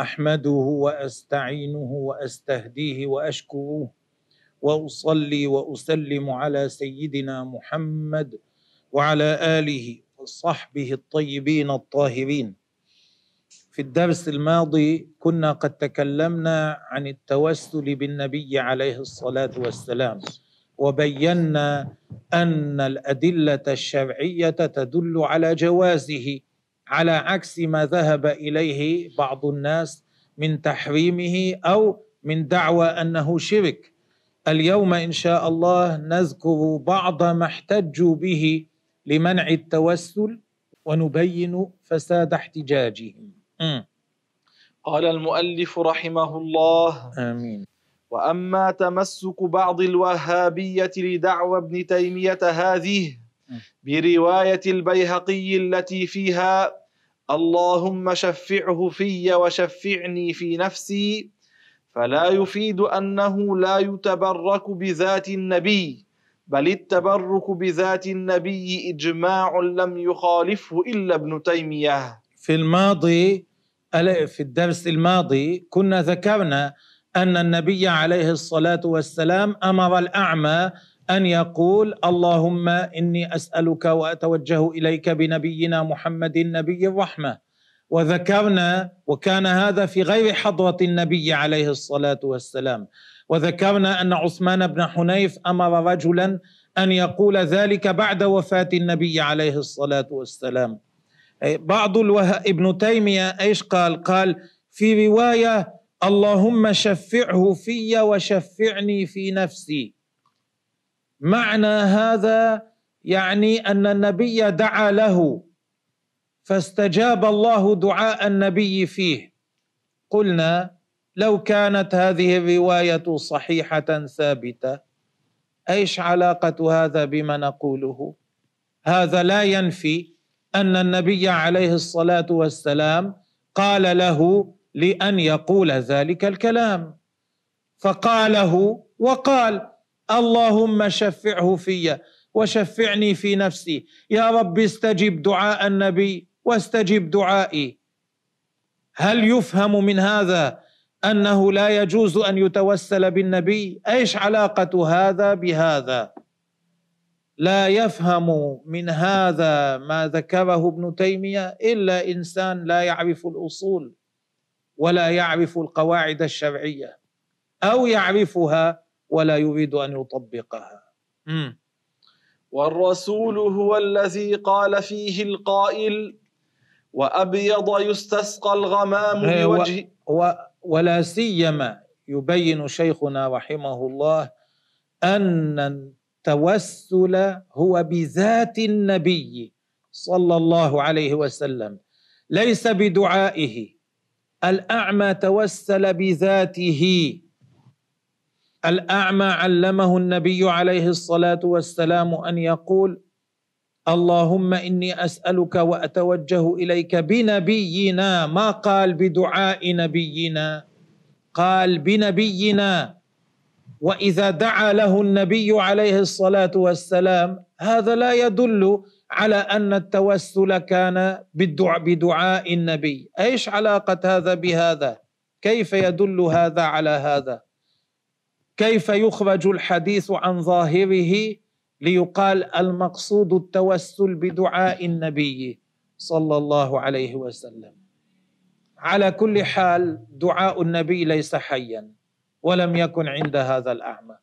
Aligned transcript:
أحمده 0.00 0.50
وأستعينه 0.84 1.90
وأستهديه 2.08 3.06
وأشكره 3.06 3.90
وأصلي 4.62 5.46
وأسلم 5.46 6.30
على 6.30 6.68
سيدنا 6.68 7.44
محمد 7.44 8.38
وعلى 8.92 9.38
آله 9.58 9.86
وصحبه 10.18 10.92
الطيبين 10.92 11.70
الطاهرين. 11.70 12.54
في 13.70 13.82
الدرس 13.82 14.28
الماضي 14.28 15.08
كنا 15.18 15.52
قد 15.52 15.70
تكلمنا 15.70 16.78
عن 16.90 17.06
التوسل 17.06 17.94
بالنبي 17.94 18.58
عليه 18.58 18.96
الصلاة 19.00 19.50
والسلام 19.58 20.20
وبينا 20.78 21.94
أن 22.34 22.80
الأدلة 22.80 23.62
الشرعية 23.68 24.50
تدل 24.50 25.14
على 25.18 25.54
جوازه 25.54 26.40
على 26.90 27.10
عكس 27.10 27.58
ما 27.58 27.86
ذهب 27.86 28.26
إليه 28.26 29.10
بعض 29.18 29.46
الناس 29.46 30.04
من 30.38 30.62
تحريمه 30.62 31.54
أو 31.64 32.02
من 32.24 32.48
دعوى 32.48 32.86
أنه 32.86 33.38
شرك. 33.38 33.92
اليوم 34.48 34.94
إن 34.94 35.12
شاء 35.12 35.48
الله 35.48 35.96
نذكر 35.96 36.76
بعض 36.76 37.22
ما 37.22 37.46
احتجوا 37.46 38.14
به 38.14 38.66
لمنع 39.06 39.48
التوسل 39.48 40.38
ونبين 40.84 41.66
فساد 41.84 42.34
احتجاجهم. 42.34 43.32
م. 43.60 43.80
قال 44.84 45.04
المؤلف 45.04 45.78
رحمه 45.78 46.36
الله. 46.36 47.12
آمين. 47.18 47.66
وأما 48.10 48.70
تمسك 48.70 49.42
بعض 49.42 49.80
الوهابية 49.80 50.90
لدعوى 50.96 51.58
ابن 51.58 51.86
تيمية 51.86 52.38
هذه 52.42 53.16
برواية 53.84 54.60
البيهقي 54.66 55.56
التي 55.56 56.06
فيها 56.06 56.79
اللهم 57.30 58.14
شفعه 58.14 58.88
في 58.88 59.34
وشفعني 59.34 60.32
في 60.32 60.56
نفسي 60.56 61.30
فلا 61.94 62.26
يفيد 62.26 62.80
أنه 62.80 63.58
لا 63.58 63.78
يتبرك 63.78 64.70
بذات 64.70 65.28
النبي 65.28 66.06
بل 66.46 66.68
التبرك 66.68 67.50
بذات 67.50 68.06
النبي 68.06 68.90
إجماع 68.90 69.60
لم 69.60 69.98
يخالفه 69.98 70.80
إلا 70.86 71.14
ابن 71.14 71.42
تيمية. 71.42 72.20
في 72.36 72.54
الماضي 72.54 73.46
في 74.26 74.40
الدرس 74.40 74.86
الماضي 74.86 75.66
كنا 75.70 76.02
ذكرنا 76.02 76.74
أن 77.16 77.36
النبي 77.36 77.88
عليه 77.88 78.30
الصلاة 78.30 78.80
والسلام 78.84 79.56
أمر 79.64 79.98
الأعمى 79.98 80.70
أن 81.10 81.26
يقول 81.26 81.94
اللهم 82.04 82.68
إني 82.68 83.34
أسألك 83.34 83.84
وأتوجه 83.84 84.70
إليك 84.70 85.08
بنبينا 85.08 85.82
محمد 85.82 86.38
نبي 86.38 86.88
الرحمة. 86.88 87.38
وذكرنا 87.90 88.92
وكان 89.06 89.46
هذا 89.46 89.86
في 89.86 90.02
غير 90.02 90.32
حضرة 90.32 90.76
النبي 90.82 91.32
عليه 91.32 91.70
الصلاة 91.70 92.20
والسلام. 92.22 92.86
وذكرنا 93.28 94.00
أن 94.00 94.12
عثمان 94.12 94.66
بن 94.66 94.86
حنيف 94.86 95.38
أمر 95.46 95.92
رجلا 95.92 96.38
أن 96.78 96.92
يقول 96.92 97.36
ذلك 97.36 97.88
بعد 97.88 98.22
وفاة 98.22 98.68
النبي 98.72 99.20
عليه 99.20 99.58
الصلاة 99.58 100.06
والسلام. 100.10 100.78
بعض 101.58 101.98
الوه... 101.98 102.30
ابن 102.30 102.78
تيمية 102.78 103.28
إيش 103.28 103.62
قال؟ 103.62 104.02
قال 104.02 104.36
في 104.70 105.06
رواية 105.06 105.74
اللهم 106.04 106.72
شفعه 106.72 107.52
في 107.52 108.00
وشفعني 108.00 109.06
في 109.06 109.30
نفسي. 109.30 109.99
معنى 111.20 111.66
هذا 111.66 112.62
يعني 113.04 113.58
أن 113.58 113.86
النبي 113.86 114.50
دعا 114.50 114.90
له 114.90 115.42
فاستجاب 116.42 117.24
الله 117.24 117.74
دعاء 117.74 118.26
النبي 118.26 118.86
فيه. 118.86 119.34
قلنا 120.10 120.76
لو 121.16 121.42
كانت 121.42 121.94
هذه 121.94 122.36
الرواية 122.36 123.16
صحيحة 123.16 124.06
ثابتة 124.06 124.78
إيش 125.70 126.00
علاقة 126.00 126.84
هذا 126.84 127.04
بما 127.04 127.36
نقوله؟ 127.36 128.14
هذا 128.84 129.22
لا 129.22 129.42
ينفي 129.42 130.12
أن 130.54 130.76
النبي 130.76 131.28
عليه 131.28 131.74
الصلاة 131.74 132.26
والسلام 132.30 133.14
قال 133.54 133.98
له 133.98 134.52
لأن 134.74 135.20
يقول 135.20 135.70
ذلك 135.72 136.24
الكلام. 136.24 136.96
فقاله 137.78 138.84
وقال 138.98 139.70
اللهم 140.10 140.88
شفعه 140.88 141.56
في 141.56 141.98
وشفعني 142.34 143.14
في 143.14 143.36
نفسي. 143.36 143.86
يا 144.10 144.30
رب 144.30 144.58
استجب 144.58 145.22
دعاء 145.22 145.66
النبي 145.66 146.28
واستجب 146.44 147.10
دعائي. 147.10 147.80
هل 148.94 149.24
يفهم 149.24 149.84
من 149.84 149.98
هذا 149.98 150.60
أنه 151.04 151.52
لا 151.52 151.68
يجوز 151.68 152.16
أن 152.16 152.38
يتوسل 152.38 153.10
بالنبي؟ 153.10 153.82
إيش 153.88 154.16
علاقة 154.16 154.88
هذا 154.88 155.34
بهذا؟ 155.34 156.12
لا 157.38 157.68
يفهم 157.68 158.60
من 158.66 158.90
هذا 158.90 159.76
ما 159.78 160.08
ذكره 160.08 160.68
ابن 160.68 160.94
تيمية 160.94 161.46
إلا 161.48 162.08
إنسان 162.10 162.64
لا 162.64 162.82
يعرف 162.82 163.26
الأصول 163.26 163.94
ولا 164.76 165.08
يعرف 165.08 165.58
القواعد 165.58 166.22
الشرعية 166.22 166.98
أو 167.62 167.86
يعرفها 167.86 168.84
ولا 169.10 169.36
يريد 169.36 169.74
أن 169.74 170.00
يطبقها. 170.00 170.82
م. 171.26 171.50
والرسول 172.52 173.38
هو 173.38 173.76
الذي 173.76 174.34
قال 174.34 174.82
فيه 174.82 175.22
القائل 175.22 176.16
وأبيض 176.92 177.80
يستسقى 177.80 178.52
الغمام 178.52 179.22
بوجه 179.22 179.90
و 180.06 180.32
ولا 180.62 181.02
سيما 181.02 181.80
يبين 182.08 182.68
شيخنا 182.68 183.28
رحمه 183.28 183.86
الله 183.86 184.30
أن 185.04 185.58
التوسل 185.58 187.14
هو 187.52 187.82
بذات 187.82 188.58
النبي 188.58 189.52
صلى 189.92 190.36
الله 190.36 190.82
عليه 190.82 191.14
وسلم 191.14 191.78
ليس 192.30 192.66
بدعائه. 192.66 193.68
الأعمى 194.44 195.14
توسل 195.14 195.94
بذاته. 195.94 196.82
الأعمى 198.64 199.24
علمه 199.24 199.96
النبي 199.96 200.50
عليه 200.50 200.88
الصلاة 200.88 201.40
والسلام 201.44 202.14
أن 202.14 202.38
يقول 202.38 203.00
اللهم 203.88 204.54
إني 204.54 205.04
أسألك 205.04 205.54
وأتوجه 205.54 206.54
إليك 206.54 206.96
بنبينا. 206.96 208.26
ما 208.26 208.50
قال 208.50 208.94
بدعاء 208.94 209.74
نبينا؟ 209.76 210.64
قال 211.34 211.78
بنبينا. 211.78 213.00
وإذا 213.80 214.30
دعا 214.30 214.72
له 214.72 215.00
النبي 215.00 215.60
عليه 215.60 215.98
الصلاة 215.98 216.50
والسلام 216.54 217.44
هذا 217.60 217.94
لا 217.94 218.12
يدل 218.12 218.82
على 219.10 219.36
أن 219.36 219.72
التوسل 219.74 220.58
كان 220.58 221.18
بالدعاء 221.34 221.78
بدعاء 221.78 222.54
النبي. 222.54 223.10
إيش 223.18 223.48
علاقة 223.48 224.00
هذا 224.04 224.34
بهذا؟ 224.34 224.98
كيف 225.42 225.72
يدل 225.72 226.20
هذا 226.20 226.62
على 226.62 226.90
هذا؟ 226.90 227.49
كيف 228.60 228.88
يخرج 228.88 229.46
الحديث 229.46 230.10
عن 230.10 230.40
ظاهره 230.40 231.36
ليقال 231.80 232.54
المقصود 232.54 233.32
التوسل 233.32 234.14
بدعاء 234.14 234.86
النبي 234.86 235.60
صلى 235.98 236.36
الله 236.36 236.80
عليه 236.80 237.14
وسلم؟ 237.14 237.76
على 238.78 239.12
كل 239.12 239.44
حال 239.44 240.06
دعاء 240.10 240.62
النبي 240.62 241.04
ليس 241.04 241.34
حيا 241.34 241.92
ولم 242.42 242.76
يكن 242.76 243.08
عند 243.08 243.36
هذا 243.36 243.72
الأعمى. 243.72 244.16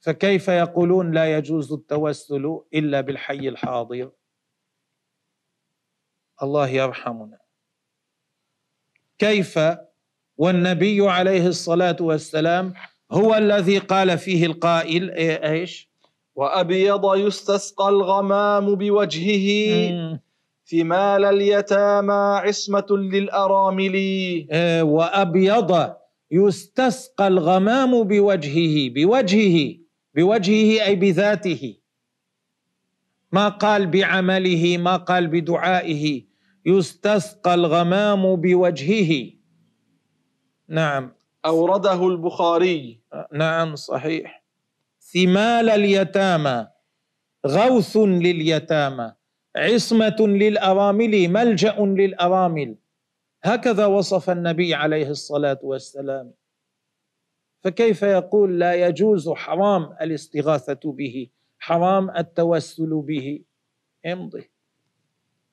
فكيف 0.00 0.48
يقولون 0.48 1.10
لا 1.10 1.36
يجوز 1.36 1.72
التوسل 1.72 2.60
إلا 2.74 3.00
بالحي 3.00 3.48
الحاضر؟ 3.48 4.10
الله 6.42 6.68
يرحمنا. 6.68 7.38
كيف 9.18 9.58
والنبي 10.40 11.08
عليه 11.08 11.46
الصلاة 11.46 11.96
والسلام 12.00 12.72
هو 13.12 13.34
الذي 13.34 13.78
قال 13.78 14.18
فيه 14.18 14.46
القائل 14.46 15.10
إيش؟ 15.44 15.90
وأبيض 16.34 17.16
يستسقى 17.16 17.88
الغمام 17.88 18.74
بوجهه 18.74 19.48
ثمال 20.70 21.24
اليتامى 21.24 22.12
عصمة 22.12 22.86
للأرامل. 22.90 23.96
آه، 24.50 24.82
وأبيض 24.82 25.92
يستسقى 26.30 27.28
الغمام 27.28 28.02
بوجهه 28.02 28.90
بوجهه 28.94 29.76
بوجهه 30.14 30.86
أي 30.86 30.94
بذاته. 30.96 31.74
ما 33.32 33.48
قال 33.48 33.86
بعمله 33.86 34.78
ما 34.78 34.96
قال 34.96 35.26
بدعائه. 35.26 36.24
يستسقى 36.66 37.54
الغمام 37.54 38.36
بوجهه. 38.36 39.39
نعم. 40.70 41.12
أورده 41.44 42.06
البخاري. 42.06 43.00
نعم 43.32 43.76
صحيح. 43.76 44.44
ثمال 45.00 45.70
اليتامى. 45.70 46.66
غوث 47.46 47.96
لليتامى. 47.96 49.12
عصمة 49.56 50.16
للأرامل. 50.20 51.28
ملجأ 51.28 51.80
للأرامل. 51.80 52.76
هكذا 53.42 53.86
وصف 53.86 54.30
النبي 54.30 54.74
عليه 54.74 55.08
الصلاة 55.10 55.58
والسلام. 55.62 56.32
فكيف 57.60 58.02
يقول 58.02 58.58
لا 58.58 58.74
يجوز 58.86 59.28
حرام 59.28 59.92
الاستغاثة 60.00 60.92
به؟ 60.92 61.28
حرام 61.58 62.10
التوسل 62.10 63.02
به. 63.06 63.44
امضي. 64.06 64.50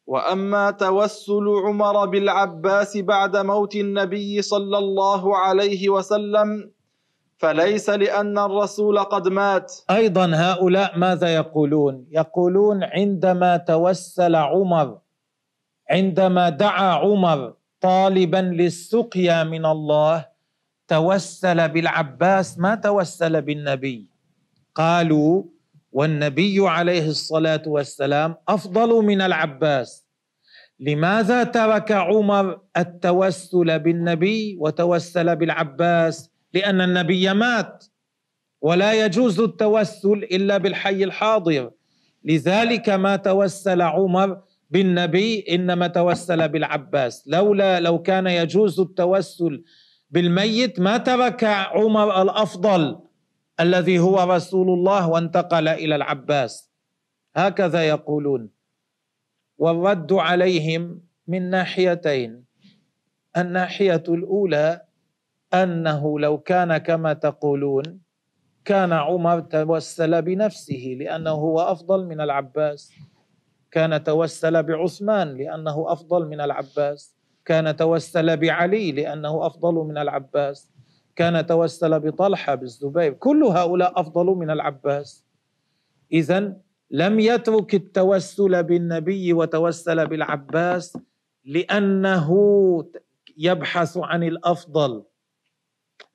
وأما 0.07 0.71
توسل 0.71 1.48
عمر 1.65 2.06
بالعباس 2.06 2.98
بعد 2.98 3.38
موت 3.38 3.75
النبي 3.75 4.42
صلى 4.42 4.77
الله 4.77 5.38
عليه 5.38 5.89
وسلم 5.89 6.71
فليس 7.38 7.89
لأن 7.89 8.38
الرسول 8.38 9.00
قد 9.00 9.27
مات. 9.27 9.74
أيضا 9.92 10.31
هؤلاء 10.36 10.98
ماذا 10.98 11.36
يقولون؟ 11.36 12.07
يقولون 12.12 12.83
عندما 12.83 13.57
توسل 13.57 14.36
عمر 14.36 14.98
عندما 15.89 16.50
دعا 16.50 16.92
عمر 17.04 17.54
طالبا 17.81 18.38
للسقيا 18.38 19.44
من 19.44 19.65
الله 19.65 20.25
توسل 20.88 21.69
بالعباس. 21.69 22.59
ما 22.59 22.75
توسل 22.75 23.42
بالنبي؟ 23.42 24.09
قالوا 24.75 25.44
والنبي 25.92 26.60
عليه 26.60 27.07
الصلاة 27.10 27.63
والسلام 27.68 28.36
أفضل 28.48 29.06
من 29.06 29.22
العباس. 29.22 30.07
لماذا 30.80 31.44
ترك 31.44 31.92
عمر 31.92 32.60
التوسل 32.78 33.80
بالنبي 33.80 34.57
وتوسل 34.60 35.36
بالعباس؟ 35.36 36.30
لأن 36.54 36.81
النبي 36.81 37.34
مات. 37.34 37.86
ولا 38.62 39.06
يجوز 39.06 39.39
التوسل 39.39 40.28
إلا 40.31 40.57
بالحي 40.57 41.04
الحاضر. 41.04 41.72
لذلك 42.24 42.90
ما 42.90 43.16
توسل 43.16 43.81
عمر 43.81 44.42
بالنبي 44.69 45.45
إنما 45.50 45.88
توسل 45.88 46.50
بالعباس. 46.50 47.24
لولا 47.28 47.80
لو 47.80 48.01
كان 48.01 48.28
يجوز 48.28 48.80
التوسل 48.80 49.63
بالميت 50.12 50.80
ما 50.80 50.98
ترك 50.98 51.44
عمر 51.44 52.22
الأفضل. 52.22 53.00
الذي 53.59 54.00
هو 54.00 54.24
رسول 54.24 54.69
الله 54.69 55.09
وانتقل 55.09 55.68
إلى 55.68 55.95
العباس. 55.95 56.71
هكذا 57.36 57.88
يقولون. 57.88 58.50
والرد 59.57 60.13
عليهم 60.13 61.01
من 61.27 61.50
ناحيتين. 61.50 62.45
الناحية 63.38 64.04
الأولى 64.09 64.81
أنه 65.54 66.19
لو 66.19 66.38
كان 66.38 66.77
كما 66.77 67.13
تقولون 67.13 68.00
كان 68.65 68.94
عمر 68.94 69.39
توسل 69.39 70.21
بنفسه 70.21 70.95
لأنه 71.00 71.31
هو 71.31 71.59
أفضل 71.59 72.06
من 72.06 72.21
العباس. 72.21 72.94
كان 73.71 74.04
توسل 74.04 74.63
بعثمان 74.63 75.38
لأنه 75.38 75.92
أفضل 75.92 76.27
من 76.27 76.42
العباس. 76.42 77.15
كان 77.45 77.75
توسل 77.75 78.38
بعلي 78.38 78.92
لأنه 78.92 79.45
أفضل 79.45 79.74
من 79.74 79.98
العباس. 79.98 80.76
كان 81.18 81.46
توسل 81.46 82.00
بطلحة 82.00 82.56
بالزبير 82.56 83.14
كل 83.14 83.44
هؤلاء 83.44 84.00
أفضل 84.00 84.25
من 84.25 84.50
العباس. 84.50 85.25
اذا 86.12 86.54
لم 86.92 87.19
يترك 87.19 87.75
التوسل 87.75 88.64
بالنبي 88.64 89.34
وتوسل 89.34 90.08
بالعباس 90.08 90.98
لأنه 91.46 92.30
يبحث 93.38 93.98
عن 93.98 94.24
الأفضل. 94.24 95.04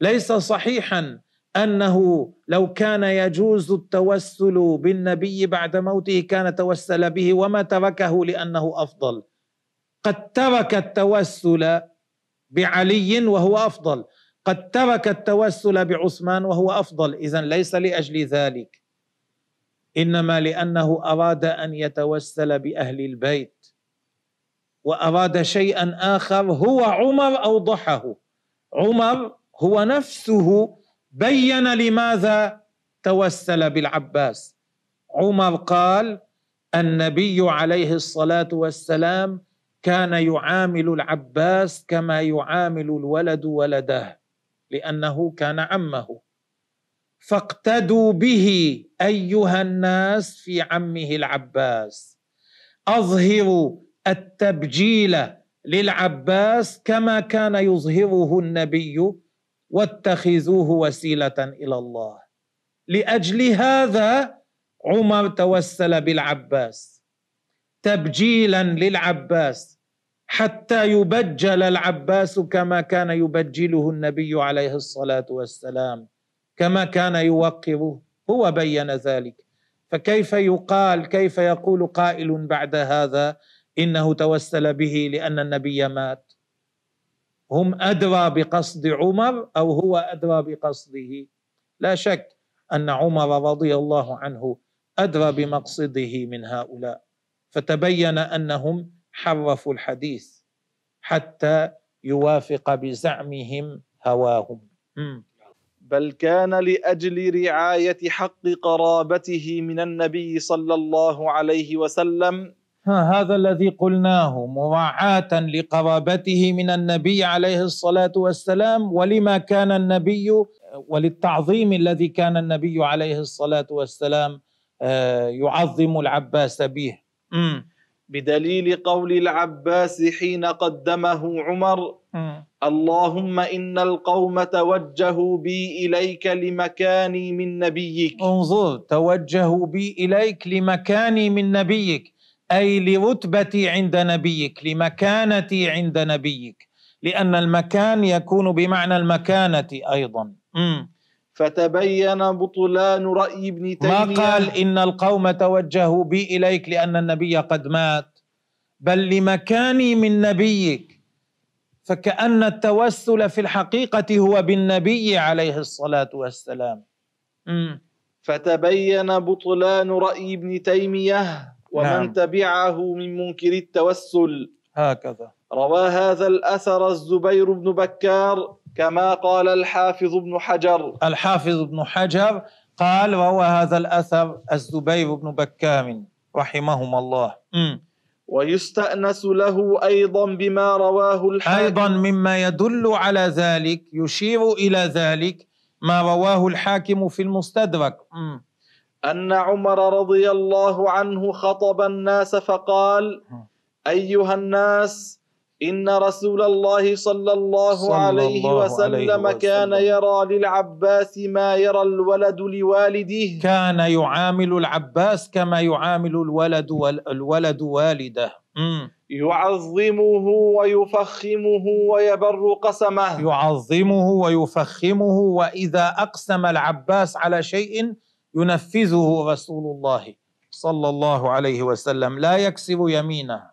ليس 0.01 0.33
صحيحا 0.33 1.21
أنه 1.57 2.29
لو 2.49 2.73
كان 2.73 3.05
يجوز 3.05 3.73
التوسل 3.73 4.79
بالنبي 4.79 5.47
بعد 5.47 5.77
موته 5.77 6.21
كان 6.21 6.55
توسل 6.55 7.11
به 7.11 7.35
وما 7.35 7.63
تركه 7.63 8.25
لأنه 8.25 8.73
أفضل. 8.83 9.23
قد 10.05 10.33
ترك 10.33 10.75
التوسل 10.75 11.81
بعلي 12.51 13.27
وهو 13.27 13.57
أفضل. 13.57 14.05
قد 14.45 14.71
ترك 14.71 15.09
التوسل 15.09 15.85
بعثمان 15.85 16.45
وهو 16.45 16.71
أفضل. 16.71 17.15
اذا 17.15 17.41
ليس 17.41 17.75
لأجل 17.75 18.25
ذلك 18.27 18.83
إنما 19.97 20.41
لأنه 20.41 21.03
أراد 21.05 21.45
أن 21.45 21.75
يتوسل 21.75 22.59
بأهل 22.59 23.01
البيت 23.01 23.67
وأراد 24.85 25.43
شيئا 25.43 25.97
آخر 26.17 26.53
هو 26.53 26.85
عمر 26.85 27.45
أوضحه. 27.45 28.15
عمر 28.75 29.37
هو 29.61 29.85
نفسه 29.85 30.77
بين 31.13 31.75
لماذا 31.75 32.61
توسل 33.03 33.71
بالعباس. 33.71 34.57
عمر 35.15 35.57
قال 35.57 36.21
النبي 36.75 37.51
عليه 37.51 37.93
الصلاة 37.95 38.49
والسلام 38.53 39.45
كان 39.83 40.13
يعامل 40.13 40.89
العباس 40.89 41.85
كما 41.89 42.23
يعامل 42.23 42.85
الولد 42.85 43.45
ولده. 43.45 44.22
لأنه 44.73 45.31
كان 45.31 45.59
عمه. 45.59 46.21
فاقتدوا 47.19 48.13
به 48.13 48.47
أيها 49.01 49.63
الناس 49.63 50.37
في 50.37 50.61
عمه 50.61 51.11
العباس. 51.17 52.19
أظهروا 52.89 53.81
التبجيل 54.07 55.17
للعباس 55.65 56.83
كما 56.85 57.21
كان 57.21 57.55
يظهره 57.55 58.39
النبي 58.39 58.97
واتخذوه 59.71 60.71
وسيلة 60.71 61.35
إلى 61.39 61.75
الله. 61.79 62.23
لأجل 62.89 63.43
هذا 63.43 64.39
عمر 64.85 65.29
توسل 65.29 66.01
بالعباس. 66.01 67.03
تبجيلا 67.83 68.63
للعباس. 68.63 69.82
حتى 70.33 70.91
يبجل 70.91 71.63
العباس 71.63 72.39
كما 72.41 72.81
كان 72.81 73.11
يبجله 73.11 73.91
النبي 73.91 74.43
عليه 74.43 74.75
الصلاة 74.75 75.27
والسلام 75.31 76.09
كما 76.57 76.85
كان 76.85 77.15
يوقره 77.17 78.03
هو 78.31 78.53
بين 78.53 78.91
ذلك. 78.91 79.37
فكيف 79.91 80.33
يقال 80.33 81.07
كيف 81.07 81.39
يقول 81.39 81.87
قائل 81.87 82.47
بعد 82.47 82.75
هذا 82.77 83.37
إنه 83.79 84.15
توسل 84.15 84.75
به 84.75 85.11
لأن 85.13 85.39
النبي 85.39 85.89
مات؟ 85.89 86.33
هم 87.51 87.83
أدرى 87.83 88.31
بقصد 88.31 88.87
عمر 88.87 89.51
أو 89.57 89.73
هو 89.73 89.97
أدرى 89.97 90.43
بقصده؟ 90.43 91.27
لا 91.81 91.95
شك 91.95 92.29
أن 92.73 92.91
عمر 92.91 93.51
رضي 93.51 93.75
الله 93.75 94.19
عنه 94.19 94.59
أدرى 94.99 95.33
بمقصده 95.33 96.27
من 96.27 96.45
هؤلاء. 96.45 97.05
فتبين 97.51 98.19
أنهم 98.19 99.02
حرفوا 99.13 99.73
الحديث 99.75 100.27
حتى 101.01 101.71
يوافق 102.05 102.75
بزعمهم 102.75 103.83
هواهم. 104.07 104.61
بل 105.81 106.13
كان 106.13 106.55
لأجل 106.55 107.45
رعاية 107.45 107.99
حق 108.09 108.45
قرابته 108.63 109.61
من 109.61 109.81
النبي 109.81 110.39
صلى 110.39 110.75
الله 110.75 111.31
عليه 111.31 111.77
وسلم. 111.77 112.55
ها 112.87 113.21
هذا 113.21 113.35
الذي 113.37 113.69
قلناه 113.69 114.47
مراعاة 114.47 115.41
لقرابته 115.41 116.53
من 116.53 116.71
النبي 116.71 117.25
عليه 117.25 117.63
الصلاة 117.63 118.13
والسلام 118.17 118.93
ولما 118.93 119.39
كان 119.39 119.73
النبي 119.73 120.31
وللتعظيم 120.89 121.73
الذي 121.73 122.09
كان 122.09 122.37
النبي 122.37 122.85
عليه 122.85 123.19
الصلاة 123.21 123.67
والسلام 123.71 124.41
آه، 124.83 125.29
يعظم 125.29 126.01
العباس 126.01 126.63
به. 126.63 126.99
بدليل 128.09 128.77
قول 128.77 129.13
العباس 129.13 130.03
حين 130.19 130.45
قدمه 130.45 131.43
عمر 131.43 131.95
اللهم 132.63 133.41
إن 133.41 133.79
القوم 133.79 134.43
توجهوا 134.43 135.39
بي 135.39 135.87
إليك 135.87 136.27
لمكاني 136.27 137.33
من 137.33 137.59
نبيك. 137.59 138.23
انظر 138.23 138.77
توجهوا 138.77 139.67
بي 139.67 139.97
إليك 139.99 140.47
لمكاني 140.47 141.31
من 141.31 141.53
نبيك 141.53 142.13
أي 142.53 142.81
لرتبتي 142.81 143.69
عند 143.69 143.97
نبيك 143.97 144.67
لمكانتي 144.67 145.71
عند 145.71 145.99
نبيك 145.99 146.69
لأن 147.03 147.35
المكان 147.35 148.05
يكون 148.05 148.53
بمعنى 148.53 148.97
المكانة 148.97 149.69
أيضا. 149.93 150.33
مم. 150.55 150.93
فتبين 151.35 152.19
بطلان 152.33 153.07
رأي 153.07 153.49
ابن 153.49 153.79
تيمية. 153.79 154.05
ما 154.05 154.15
قال 154.15 154.51
إن 154.57 154.79
القوم 154.79 155.31
توجهوا 155.31 156.05
بي 156.05 156.37
إليك 156.37 156.69
لأن 156.69 156.97
النبي 156.97 157.37
قد 157.37 157.69
مات. 157.69 158.19
بل 158.81 159.09
لمكاني 159.09 159.95
من 159.95 160.21
نبيك. 160.21 161.01
فكأن 161.85 162.43
التوسل 162.43 163.31
في 163.31 163.41
الحقيقة 163.41 164.19
هو 164.19 164.43
بالنبي 164.43 165.19
عليه 165.19 165.59
الصلاة 165.59 166.11
والسلام. 166.15 166.85
مم. 167.47 167.81
فتبين 168.23 169.19
بطلان 169.19 169.91
رأي 169.91 170.35
ابن 170.35 170.63
تيمية 170.63 171.55
ومن 171.73 171.87
نعم. 171.87 172.13
تبعه 172.13 172.95
من 172.95 173.17
منكر 173.17 173.53
التوسل. 173.53 174.53
هكذا. 174.75 175.31
روى 175.53 175.89
هذا 175.89 176.27
الأثر 176.27 176.89
الزبير 176.89 177.53
بن 177.53 177.73
بكار 177.73 178.57
كما 178.77 179.15
قال 179.15 179.49
الحافظ 179.49 180.15
ابن 180.17 180.39
حجر. 180.41 180.97
الحافظ 181.03 181.61
ابن 181.61 181.85
حجر 181.85 182.43
قال 182.77 183.13
روى 183.13 183.45
هذا 183.45 183.77
الأثر 183.77 184.39
الزبير 184.53 185.15
بن 185.15 185.33
بكام 185.33 186.07
رحمهما 186.37 186.99
الله. 186.99 187.35
مم. 187.55 187.85
ويستأنس 188.29 189.25
له 189.25 189.83
أيضا 189.85 190.25
بما 190.27 190.77
رواه 190.77 191.29
الحاكم. 191.29 191.65
أيضا 191.65 191.89
مما 191.89 192.43
يدل 192.43 192.87
على 192.87 193.21
ذلك 193.21 193.83
يشير 193.93 194.53
إلى 194.53 194.79
ذلك 194.79 195.49
ما 195.83 196.03
رواه 196.03 196.47
الحاكم 196.47 197.09
في 197.09 197.23
المستدرك. 197.23 197.97
مم. 198.13 198.45
أن 199.05 199.33
عمر 199.33 200.01
رضي 200.01 200.31
الله 200.31 200.91
عنه 200.91 201.33
خطب 201.33 201.81
الناس 201.81 202.37
فقال 202.37 203.23
أيها 203.87 204.35
الناس 204.35 205.21
إن 205.63 205.89
رسول 205.89 206.43
الله 206.43 206.97
صلى 206.97 207.33
الله 207.33 207.75
صلى 207.75 207.95
عليه 207.95 208.37
الله 208.51 208.65
وسلم 208.65 209.27
عليه 209.27 209.39
كان 209.39 209.73
وسلم. 209.73 209.85
يرى 209.87 210.19
للعباس 210.39 211.19
ما 211.19 211.57
يرى 211.57 211.83
الولد 211.83 212.41
لوالده 212.41 213.39
كان 213.43 213.79
يعامل 213.79 214.53
العباس 214.53 215.31
كما 215.31 215.61
يعامل 215.61 216.11
الولد 216.11 216.71
وال- 216.71 217.09
الولد 217.09 217.63
والده 217.63 218.33
مم. 218.57 218.91
يعظمه 219.11 220.29
ويفخمه 220.59 221.65
ويبر 221.93 222.53
قسمه 222.63 223.21
يعظمه 223.21 224.11
ويفخمه 224.11 225.19
وإذا 225.19 225.95
أقسم 225.99 226.47
العباس 226.47 227.17
على 227.17 227.43
شيء 227.43 227.93
ينفذه 228.37 229.25
رسول 229.29 229.77
الله 229.77 230.15
صلى 230.51 230.89
الله 230.89 231.31
عليه 231.31 231.63
وسلم 231.63 232.19
لا 232.19 232.37
يكسب 232.37 232.79
يمينه. 232.89 233.52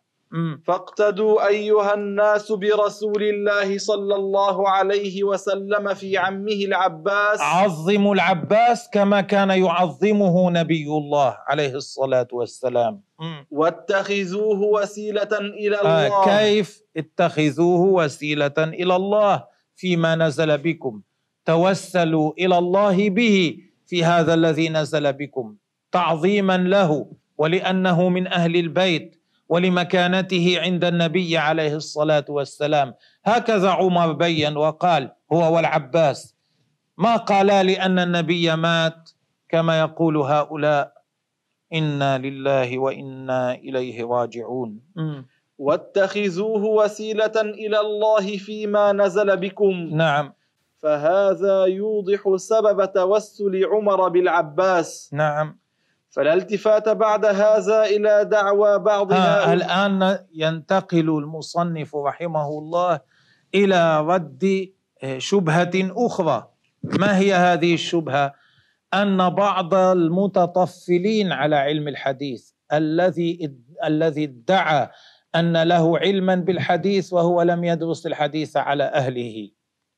فاقتدوا 0.67 1.48
أيها 1.48 1.93
الناس 1.93 2.51
برسول 2.51 3.24
الله 3.24 3.77
صلى 3.77 4.15
الله 4.15 4.69
عليه 4.69 5.24
وسلم 5.24 5.93
في 5.93 6.17
عمه 6.17 6.59
العباس. 6.69 7.41
عظموا 7.41 8.13
العباس 8.15 8.89
كما 8.93 9.21
كان 9.21 9.50
يعظمه 9.50 10.51
نبي 10.51 10.88
الله 10.88 11.38
عليه 11.48 11.74
الصلاة 11.75 12.27
والسلام. 12.31 13.01
مم. 13.19 13.48
واتخذوه 13.51 14.62
وسيلة 14.62 15.33
إلى 15.33 15.77
آه 15.77 16.07
الله. 16.07 16.25
كيف؟ 16.25 16.81
اتخذوه 16.98 17.81
وسيلة 17.81 18.57
إلى 18.57 18.95
الله 18.95 19.43
فيما 19.75 20.15
نزل 20.15 20.57
بكم. 20.57 21.01
توسلوا 21.45 22.33
إلى 22.38 22.57
الله 22.57 23.09
به 23.09 23.57
في 23.88 24.03
هذا 24.03 24.33
الذي 24.33 24.69
نزل 24.69 25.13
بكم 25.13 25.55
تعظيما 25.91 26.57
له 26.57 27.12
ولأنه 27.38 28.09
من 28.09 28.27
أهل 28.27 28.55
البيت. 28.55 29.18
ولمكانته 29.50 30.60
عند 30.60 30.86
النبي 30.86 31.38
عليه 31.38 31.75
الصلاة 31.75 32.25
والسلام. 32.29 32.94
هكذا 33.25 33.70
عمر 33.70 34.13
بين 34.13 34.58
وقال 34.58 35.12
هو 35.34 35.56
والعباس 35.56 36.36
ما 36.98 37.15
قالا 37.15 37.63
لأن 37.63 38.00
النبي 38.00 38.56
مات 38.56 39.10
كما 39.50 39.79
يقول 39.79 40.18
هؤلاء 40.18 40.94
إنا 41.74 42.18
لله 42.18 42.79
وإنا 42.79 43.53
إليه 43.53 44.06
راجعون. 44.06 44.79
واتخذوه 45.58 46.63
وسيلة 46.65 47.36
إلى 47.36 47.79
الله 47.79 48.38
فيما 48.38 48.91
نزل 48.91 49.38
بكم. 49.38 49.89
نعم. 49.91 50.34
فهذا 50.77 51.65
يوضح 51.65 52.36
سبب 52.36 52.94
توسل 52.94 53.65
عمر 53.65 54.08
بالعباس. 54.08 55.10
نعم. 55.13 55.60
فلا 56.10 56.34
التفات 56.34 56.89
بعد 56.89 57.25
هذا 57.25 57.84
إلى 57.84 58.25
دعوى 58.25 58.80
بعض 58.80 59.13
ها 59.13 59.18
هؤلاء 59.18 59.54
الآن 59.54 60.20
ينتقل 60.34 61.10
المصنف 61.10 61.96
رحمه 61.96 62.50
الله 62.50 63.00
إلى 63.56 64.01
رد 64.01 64.70
شبهة 65.18 65.72
أخرى. 65.75 66.48
ما 66.84 67.18
هي 67.18 67.34
هذه 67.34 67.74
الشبهة؟ 67.74 68.34
أن 68.94 69.30
بعض 69.30 69.74
المتطفلين 69.74 71.32
على 71.32 71.56
علم 71.56 71.88
الحديث 71.88 72.51
الذي 72.74 73.54
الذي 73.84 74.24
ادعى 74.24 74.89
أن 75.36 75.63
له 75.63 75.98
علما 75.98 76.36
بالحديث 76.36 77.13
وهو 77.13 77.42
لم 77.42 77.63
يدرس 77.63 78.06
الحديث 78.06 78.58
على 78.58 78.84
أهله. 78.84 79.50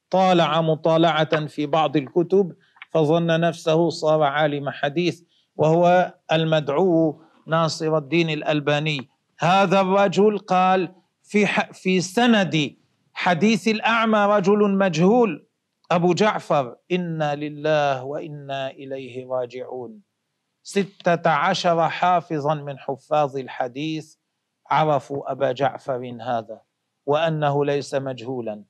طالع 0.10 0.62
مطالعة 0.62 1.46
في 1.46 1.66
بعض 1.66 1.98
الكتب 1.98 2.54
فظن 2.90 3.40
نفسه 3.40 3.90
صار 3.90 4.24
عالم 4.24 4.70
حديث. 4.70 5.22
وهو 5.62 6.14
المدعو 6.32 7.22
ناصر 7.48 7.98
الدين 7.98 8.30
الألباني. 8.30 9.10
هذا 9.40 9.82
الرجل 9.82 10.38
قال 10.38 10.96
في 11.24 11.46
في 11.74 12.02
سند 12.02 12.76
حديث 13.14 13.68
الأعمى 13.68 14.26
رجل 14.26 14.78
مجهول. 14.78 15.48
أبو 15.92 16.14
جعفر 16.14 16.76
إنا 16.92 17.36
لله 17.36 18.04
وإنا 18.04 18.72
إليه 18.72 19.28
راجعون. 19.28 20.02
ستة 20.64 21.30
عشر 21.30 21.90
حافظا 21.90 22.54
من 22.54 22.80
حفاظ 22.80 23.38
الحديث 23.38 24.16
عرفوا 24.70 25.32
أبا 25.32 25.52
جعفر 25.52 26.18
هذا 26.22 26.62
وأنه 27.06 27.66
ليس 27.66 27.96
مجهولا. 27.96 28.64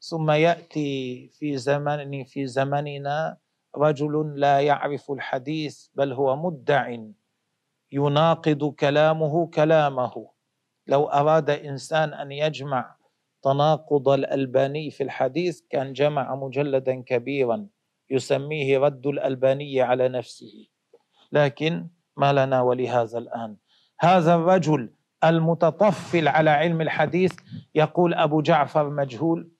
ثم 0.00 0.30
يأتي 0.30 1.28
في 1.38 1.56
زمن 1.56 2.24
في 2.24 2.46
زمننا 2.46 3.36
رجل 3.76 4.40
لا 4.40 4.60
يعرف 4.60 5.10
الحديث 5.10 5.86
بل 5.94 6.12
هو 6.12 6.36
مدع 6.36 6.96
يناقض 7.92 8.74
كلامه 8.74 9.46
كلامه. 9.46 10.28
لو 10.86 11.04
أراد 11.06 11.50
إنسان 11.50 12.14
أن 12.14 12.32
يجمع 12.32 12.96
تناقض 13.42 14.08
الألباني 14.08 14.90
في 14.90 15.02
الحديث 15.02 15.60
كان 15.70 15.92
جمع 15.92 16.34
مجلدا 16.34 17.02
كبيرا 17.02 17.66
يسميه 18.10 18.78
رد 18.78 19.06
الألباني 19.06 19.82
على 19.82 20.08
نفسه. 20.08 20.68
لكن 21.32 21.88
ما 22.16 22.32
لنا 22.32 22.60
ولهذا 22.60 23.18
الآن؟ 23.18 23.56
هذا 24.00 24.34
الرجل 24.34 24.94
المتطفل 25.24 26.28
على 26.28 26.50
علم 26.50 26.80
الحديث 26.80 27.32
يقول 27.74 28.14
أبو 28.14 28.40
جعفر 28.40 28.90
مجهول 28.90 29.50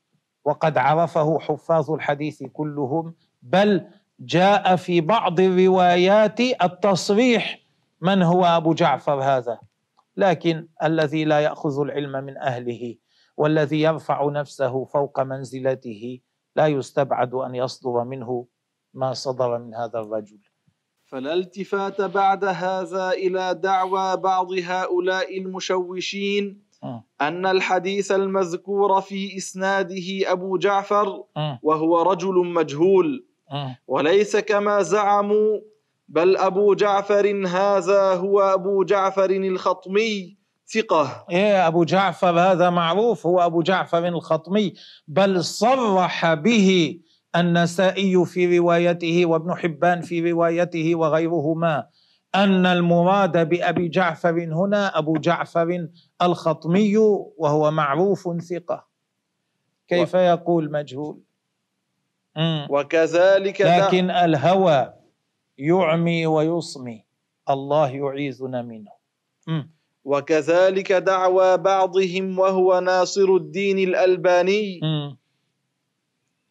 وقد 0.45 0.79
عرفه 0.79 1.39
حفاظ 1.39 1.91
الحديث 1.91 2.43
كلهم 2.43 3.15
بل 3.43 3.87
جاء 4.25 4.77
في 4.77 5.01
بعض 5.01 5.41
الروايات 5.41 6.41
التصريح 6.41 7.61
من 8.01 8.23
هو 8.23 8.45
أبو 8.45 8.75
جعفر 8.75 9.23
هذا 9.23 9.59
لكن 10.17 10.69
الذي 10.83 11.25
لا 11.25 11.41
يأخذ 11.41 11.81
العلم 11.81 12.25
من 12.25 12.39
أهله 12.39 12.97
والذي 13.37 13.81
يرفع 13.81 14.31
نفسه 14.31 14.85
فوق 14.85 15.21
منزلته 15.21 16.21
لا 16.57 16.67
يستبعد 16.67 17.35
أن 17.35 17.55
يصدر 17.55 18.05
منه 18.05 18.47
ما 18.95 19.13
صدر 19.13 19.59
من 19.59 19.75
هذا 19.75 19.99
الرجل 20.01 20.39
فلا 21.07 21.35
التفات 21.35 22.01
بعد 22.01 22.45
هذا 22.45 23.11
إلى 23.11 23.55
دعوى 23.55 24.17
بعض 24.17 24.53
هؤلاء 24.53 25.39
المشوشين. 25.39 26.63
أن 27.21 27.47
الحديث 27.47 28.13
المذكور 28.13 29.01
في 29.01 29.37
إسناده 29.37 30.33
أبو 30.33 30.57
جعفر. 30.59 31.25
وهو 31.63 32.03
رجل 32.03 32.35
مجهول. 32.35 33.27
وليس 33.87 34.37
كما 34.37 34.83
زعموا 34.83 35.61
بل 36.09 36.37
أبو 36.37 36.75
جعفر 36.75 37.47
هذا 37.47 38.15
هو 38.15 38.41
أبو 38.41 38.85
جعفر 38.85 39.31
الخطمي 39.31 40.37
ثقة. 40.75 41.27
إيه 41.31 41.67
أبو 41.67 41.85
جعفر 41.85 42.41
هذا 42.41 42.71
معروف 42.71 43.27
هو 43.27 43.41
أبو 43.41 43.63
جعفر 43.63 44.07
الخطمي. 44.09 44.73
بل 45.09 45.45
صرح 45.45 46.35
به 46.35 47.01
النسائي 47.37 48.25
في 48.25 48.59
روايته 48.59 49.27
وابن 49.27 49.55
حبان 49.55 50.01
في 50.01 50.33
روايته 50.33 50.95
وغيرهما 50.95 51.87
أن 52.35 52.67
المراد 52.67 53.49
بأبي 53.49 53.89
جعفر 53.89 54.45
هنا 54.45 54.99
أبو 54.99 55.17
جعفر 55.17 55.89
الخطمي 56.23 56.97
وهو 57.37 57.71
معروف 57.71 58.43
ثقة. 58.43 58.87
كيف 59.89 60.15
يقول 60.15 60.73
مجهول. 60.73 61.21
وكذلك 62.71 63.63
دع- 63.63 63.87
لكن 63.87 64.11
الهوى 64.11 64.93
يعمي 65.59 66.27
ويصمي. 66.27 67.05
الله 67.51 67.89
يعيذنا 67.91 68.63
منه. 68.63 68.91
مم. 69.47 69.71
وكذلك 70.05 70.93
دعوى 70.93 71.57
بعضهم 71.57 72.39
وهو 72.39 72.81
ناصر 72.81 73.29
الدين 73.37 73.79
الألباني. 73.79 74.81
مم. 74.83 75.17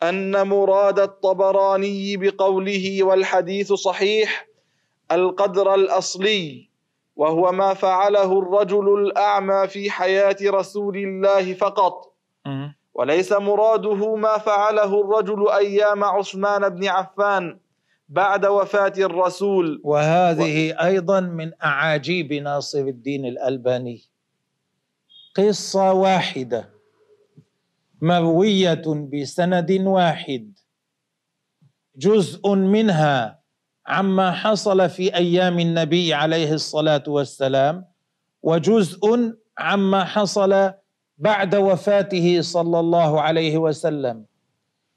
أن 0.04 0.48
مراد 0.48 1.00
الطبراني 1.00 2.18
بقوله 2.18 3.04
والحديث 3.04 3.74
صحيح 3.74 4.48
القدر 5.12 5.76
الأصلي 5.76 6.70
وهو 7.16 7.52
ما 7.52 7.74
فعله 7.74 8.40
الرجل 8.40 8.94
الأعمى 9.02 9.68
في 9.68 9.92
حياة 9.92 10.38
رسول 10.46 10.98
الله 10.98 11.54
فقط. 11.54 12.14
وليس 12.94 13.32
مراده 13.32 14.16
ما 14.16 14.38
فعله 14.38 15.02
الرجل 15.02 15.50
أيام 15.50 16.04
عثمان 16.04 16.70
بن 16.70 16.88
عفان 16.88 17.60
بعد 18.10 18.46
وفاة 18.46 18.94
الرسول. 18.98 19.82
وهذه 19.84 20.72
و... 20.72 20.76
أيضا 20.80 21.20
من 21.20 21.52
أعاجيب 21.64 22.34
ناصر 22.34 22.80
الدين 22.80 23.26
الألباني. 23.26 24.02
قصة 25.36 25.94
واحدة 25.94 26.70
مروية 28.02 28.84
بسند 29.14 29.72
واحد. 29.72 30.54
جزء 31.96 32.56
منها 32.56 33.42
عما 33.88 34.32
حصل 34.32 34.90
في 34.90 35.16
أيام 35.16 35.60
النبي 35.60 36.14
عليه 36.14 36.54
الصلاة 36.54 37.04
والسلام 37.08 37.86
وجزء 38.44 39.34
عما 39.58 40.04
حصل 40.06 40.74
بعد 41.22 41.56
وفاته 41.56 42.42
صلى 42.42 42.80
الله 42.80 43.22
عليه 43.22 43.58
وسلم. 43.58 44.26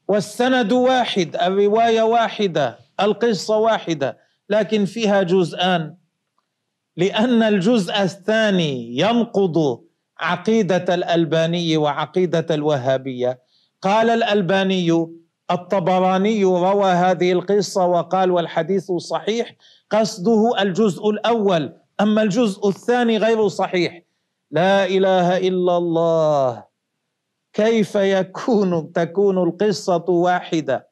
والسند 0.08 0.72
واحد 0.72 1.36
الرواية 1.36 2.02
واحدة 2.02 2.78
القصة 3.00 3.56
واحدة 3.56 4.18
لكن 4.50 4.84
فيها 4.84 5.22
جزءان. 5.22 5.94
لأن 6.96 7.42
الجزء 7.42 8.02
الثاني 8.02 8.98
ينقض 8.98 9.80
عقيدة 10.20 10.94
الألباني 10.94 11.76
وعقيدة 11.76 12.46
الوهابية. 12.50 13.40
قال 13.82 14.10
الألباني 14.10 15.06
الطبراني 15.50 16.44
روى 16.44 16.90
هذه 16.90 17.32
القصة 17.32 17.86
وقال 17.86 18.30
والحديث 18.30 18.92
صحيح 18.92 19.54
قصده 19.90 20.62
الجزء 20.62 21.10
الأول 21.10 21.72
أما 22.00 22.22
الجزء 22.22 22.68
الثاني 22.68 23.18
غير 23.18 23.48
صحيح. 23.48 24.03
لا 24.54 24.86
إله 24.86 25.38
إلا 25.38 25.76
الله. 25.76 26.64
كيف 27.52 27.94
يكون 27.94 28.92
تكون 28.92 29.38
القصة 29.38 30.04
واحدة؟ 30.08 30.88